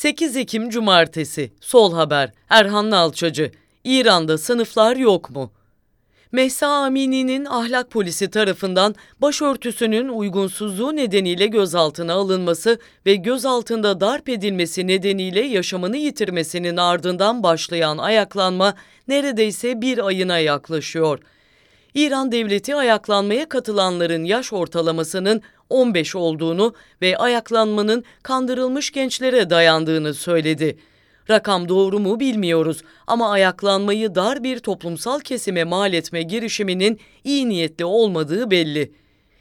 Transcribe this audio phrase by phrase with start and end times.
[0.00, 3.52] 8 Ekim Cumartesi Sol Haber Erhan Nalçacı
[3.84, 5.52] İran'da sınıflar yok mu?
[6.32, 15.40] Mehsa Amini'nin ahlak polisi tarafından başörtüsünün uygunsuzluğu nedeniyle gözaltına alınması ve gözaltında darp edilmesi nedeniyle
[15.40, 18.74] yaşamını yitirmesinin ardından başlayan ayaklanma
[19.08, 21.18] neredeyse bir ayına yaklaşıyor.
[21.94, 30.78] İran devleti ayaklanmaya katılanların yaş ortalamasının 15 olduğunu ve ayaklanmanın kandırılmış gençlere dayandığını söyledi.
[31.30, 37.84] Rakam doğru mu bilmiyoruz ama ayaklanmayı dar bir toplumsal kesime mal etme girişiminin iyi niyetli
[37.84, 38.92] olmadığı belli.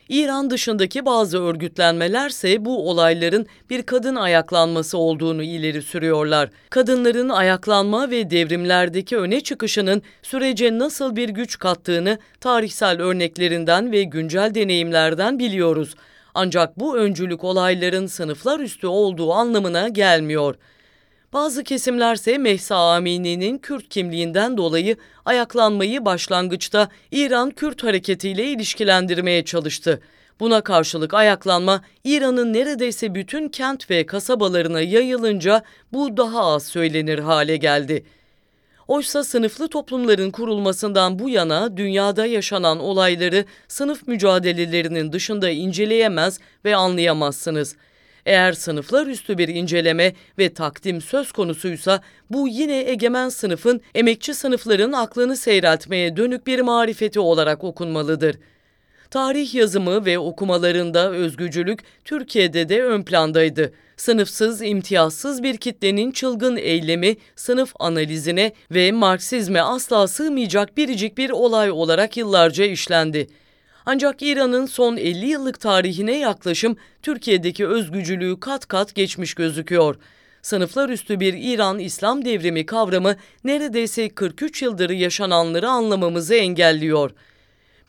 [0.10, 6.50] İran dışındaki bazı örgütlenmelerse bu olayların bir kadın ayaklanması olduğunu ileri sürüyorlar.
[6.70, 14.56] Kadınların ayaklanma ve devrimlerdeki öne çıkışının sürece nasıl bir güç kattığını tarihsel örneklerinden ve güncel
[14.56, 15.96] deneyimlerden biliyoruz.
[16.34, 20.56] Ancak bu öncülük olayların sınıflar üstü olduğu anlamına gelmiyor.
[21.34, 30.02] Bazı kesimlerse Mehsa Amini'nin Kürt kimliğinden dolayı ayaklanmayı başlangıçta İran Kürt hareketiyle ilişkilendirmeye çalıştı.
[30.40, 37.58] Buna karşılık ayaklanma İran'ın neredeyse bütün kent ve kasabalarına yayılınca bu daha az söylenir hale
[37.58, 38.04] geldi.
[38.88, 47.76] Oysa sınıflı toplumların kurulmasından bu yana dünyada yaşanan olayları sınıf mücadelelerinin dışında inceleyemez ve anlayamazsınız.
[48.26, 54.92] Eğer sınıflar üstü bir inceleme ve takdim söz konusuysa bu yine egemen sınıfın emekçi sınıfların
[54.92, 58.36] aklını seyreltmeye dönük bir marifeti olarak okunmalıdır.
[59.12, 63.74] Tarih yazımı ve okumalarında özgücülük Türkiye'de de ön plandaydı.
[63.98, 71.72] Sınıfsız, imtiyazsız bir kitlenin çılgın eylemi sınıf analizine ve Marksizme asla sığmayacak biricik bir olay
[71.72, 73.28] olarak yıllarca işlendi.
[73.86, 79.96] Ancak İran'ın son 50 yıllık tarihine yaklaşım Türkiye'deki özgücülüğü kat kat geçmiş gözüküyor.
[80.42, 87.12] Sınıflar üstü bir İran İslam devrimi kavramı neredeyse 43 yıldır yaşananları anlamamızı engelliyor.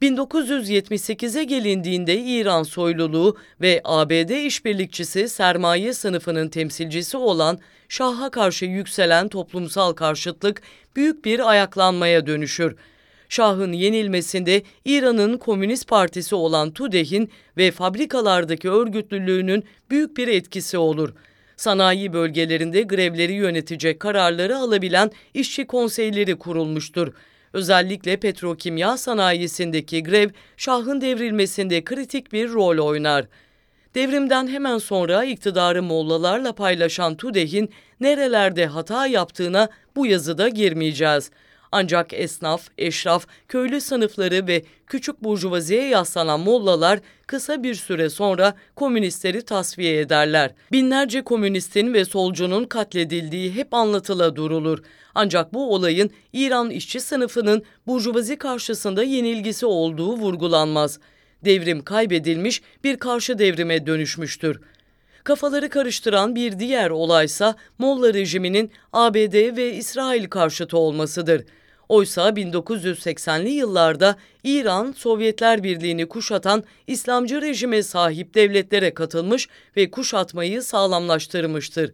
[0.02, 7.58] 1978'e gelindiğinde İran soyluluğu ve ABD işbirlikçisi sermaye sınıfının temsilcisi olan
[7.88, 10.62] Şah'a karşı yükselen toplumsal karşıtlık
[10.96, 12.76] büyük bir ayaklanmaya dönüşür.
[13.30, 21.14] Şah'ın yenilmesinde İran'ın Komünist Partisi olan TUDEH'in ve fabrikalardaki örgütlülüğünün büyük bir etkisi olur.
[21.56, 27.12] Sanayi bölgelerinde grevleri yönetecek kararları alabilen işçi konseyleri kurulmuştur.
[27.52, 33.26] Özellikle petrokimya sanayisindeki grev Şah'ın devrilmesinde kritik bir rol oynar.
[33.94, 37.70] Devrimden hemen sonra iktidarı Mollalarla paylaşan TUDEH'in
[38.00, 41.30] nerelerde hata yaptığına bu yazıda girmeyeceğiz.
[41.72, 49.42] Ancak esnaf, eşraf, köylü sınıfları ve küçük burjuvaziye yaslanan mollalar kısa bir süre sonra komünistleri
[49.42, 50.54] tasfiye ederler.
[50.72, 54.78] Binlerce komünistin ve solcunun katledildiği hep anlatıla durulur.
[55.14, 60.98] Ancak bu olayın İran işçi sınıfının burjuvazi karşısında yenilgisi olduğu vurgulanmaz.
[61.44, 64.60] Devrim kaybedilmiş bir karşı devrime dönüşmüştür.
[65.24, 71.44] Kafaları karıştıran bir diğer olaysa Molla rejiminin ABD ve İsrail karşıtı olmasıdır.
[71.88, 81.92] Oysa 1980'li yıllarda İran, Sovyetler Birliği'ni kuşatan İslamcı rejime sahip devletlere katılmış ve kuşatmayı sağlamlaştırmıştır.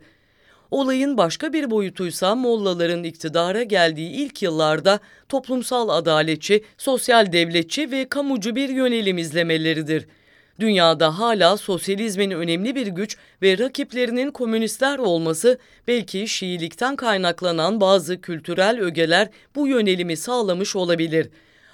[0.71, 8.57] Olayın başka bir boyutuysa Mollaların iktidara geldiği ilk yıllarda toplumsal adaletçi, sosyal devletçi ve kamucu
[8.57, 10.07] bir yönelim izlemeleridir.
[10.61, 15.59] Dünyada hala sosyalizmin önemli bir güç ve rakiplerinin komünistler olması
[15.89, 21.29] belki Şiilikten kaynaklanan bazı kültürel ögeler bu yönelimi sağlamış olabilir.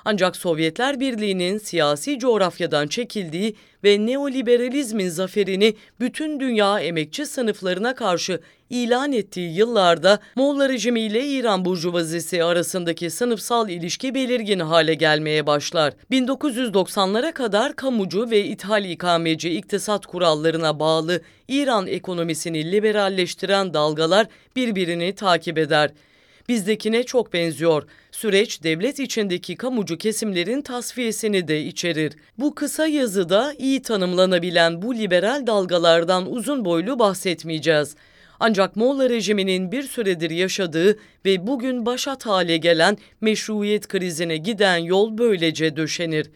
[0.05, 8.41] Ancak Sovyetler Birliği'nin siyasi coğrafyadan çekildiği ve neoliberalizmin zaferini bütün dünya emekçi sınıflarına karşı
[8.71, 15.93] ilan ettiği yıllarda Molla rejimi ile İran burjuvazisi arasındaki sınıfsal ilişki belirgin hale gelmeye başlar.
[16.11, 24.27] 1990'lara kadar kamucu ve ithal ikameci iktisat kurallarına bağlı İran ekonomisini liberalleştiren dalgalar
[24.57, 25.91] birbirini takip eder
[26.49, 27.87] bizdekine çok benziyor.
[28.13, 32.13] Süreç devlet içindeki kamucu kesimlerin tasfiyesini de içerir.
[32.39, 37.97] Bu kısa yazıda iyi tanımlanabilen bu liberal dalgalardan uzun boylu bahsetmeyeceğiz.
[38.41, 45.19] Ancak Molla rejiminin bir süredir yaşadığı ve bugün başat hale gelen meşruiyet krizine giden yol
[45.19, 46.31] böylece döşenir.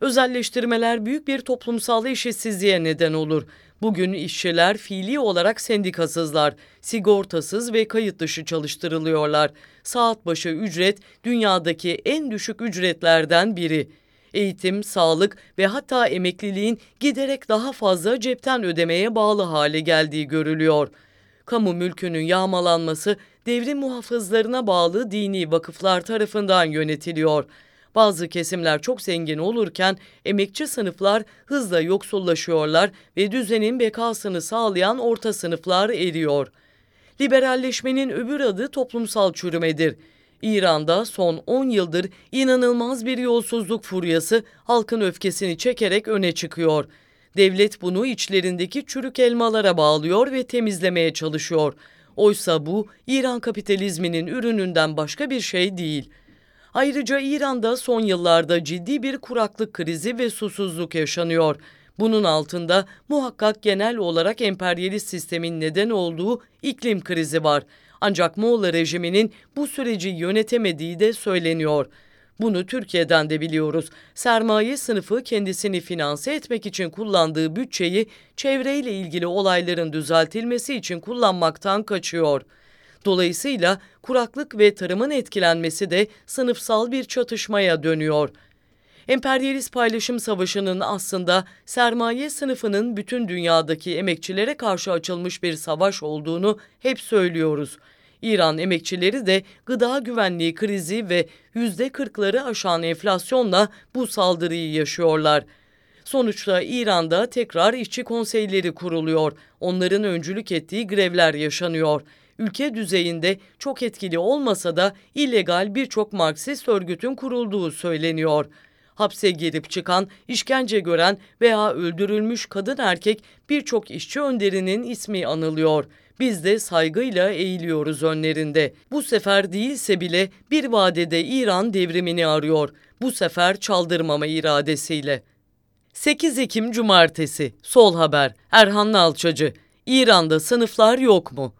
[0.00, 3.46] Özelleştirmeler büyük bir toplumsal eşitsizliğe neden olur.
[3.82, 9.50] Bugün işçiler fiili olarak sendikasızlar, sigortasız ve kayıt dışı çalıştırılıyorlar.
[9.82, 13.88] Saat başı ücret dünyadaki en düşük ücretlerden biri.
[14.34, 20.88] Eğitim, sağlık ve hatta emekliliğin giderek daha fazla cepten ödemeye bağlı hale geldiği görülüyor.
[21.46, 27.44] Kamu mülkünün yağmalanması devrim muhafızlarına bağlı dini vakıflar tarafından yönetiliyor.
[27.94, 35.90] Bazı kesimler çok zengin olurken emekçi sınıflar hızla yoksullaşıyorlar ve düzenin bekasını sağlayan orta sınıflar
[35.90, 36.52] eriyor.
[37.20, 39.96] Liberalleşmenin öbür adı toplumsal çürümedir.
[40.42, 46.84] İran'da son 10 yıldır inanılmaz bir yolsuzluk furyası halkın öfkesini çekerek öne çıkıyor.
[47.36, 51.74] Devlet bunu içlerindeki çürük elmalara bağlıyor ve temizlemeye çalışıyor.
[52.16, 56.10] Oysa bu İran kapitalizminin ürününden başka bir şey değil.
[56.74, 61.56] Ayrıca İran'da son yıllarda ciddi bir kuraklık krizi ve susuzluk yaşanıyor.
[61.98, 67.62] Bunun altında muhakkak genel olarak emperyalist sistemin neden olduğu iklim krizi var.
[68.00, 71.86] Ancak Moğol rejiminin bu süreci yönetemediği de söyleniyor.
[72.40, 73.90] Bunu Türkiye'den de biliyoruz.
[74.14, 82.42] Sermaye sınıfı kendisini finanse etmek için kullandığı bütçeyi çevreyle ilgili olayların düzeltilmesi için kullanmaktan kaçıyor.
[83.04, 88.28] Dolayısıyla kuraklık ve tarımın etkilenmesi de sınıfsal bir çatışmaya dönüyor.
[89.08, 97.00] Emperyalist paylaşım savaşının aslında sermaye sınıfının bütün dünyadaki emekçilere karşı açılmış bir savaş olduğunu hep
[97.00, 97.78] söylüyoruz.
[98.22, 105.44] İran emekçileri de gıda güvenliği krizi ve yüzde kırkları aşan enflasyonla bu saldırıyı yaşıyorlar.
[106.04, 109.32] Sonuçta İran'da tekrar işçi konseyleri kuruluyor.
[109.60, 112.02] Onların öncülük ettiği grevler yaşanıyor.
[112.42, 118.46] Ülke düzeyinde çok etkili olmasa da illegal birçok Marksist örgütün kurulduğu söyleniyor
[118.94, 125.84] hapse girip çıkan, işkence gören veya öldürülmüş kadın erkek birçok işçi önderinin ismi anılıyor.
[126.20, 128.74] Biz de saygıyla eğiliyoruz önlerinde.
[128.90, 132.68] Bu sefer değilse bile bir vadede İran devrimini arıyor.
[133.00, 135.22] Bu sefer çaldırmama iradesiyle.
[135.92, 139.52] 8 Ekim Cumartesi Sol Haber Erhan Nalçacı
[139.86, 141.54] İran'da sınıflar yok mu?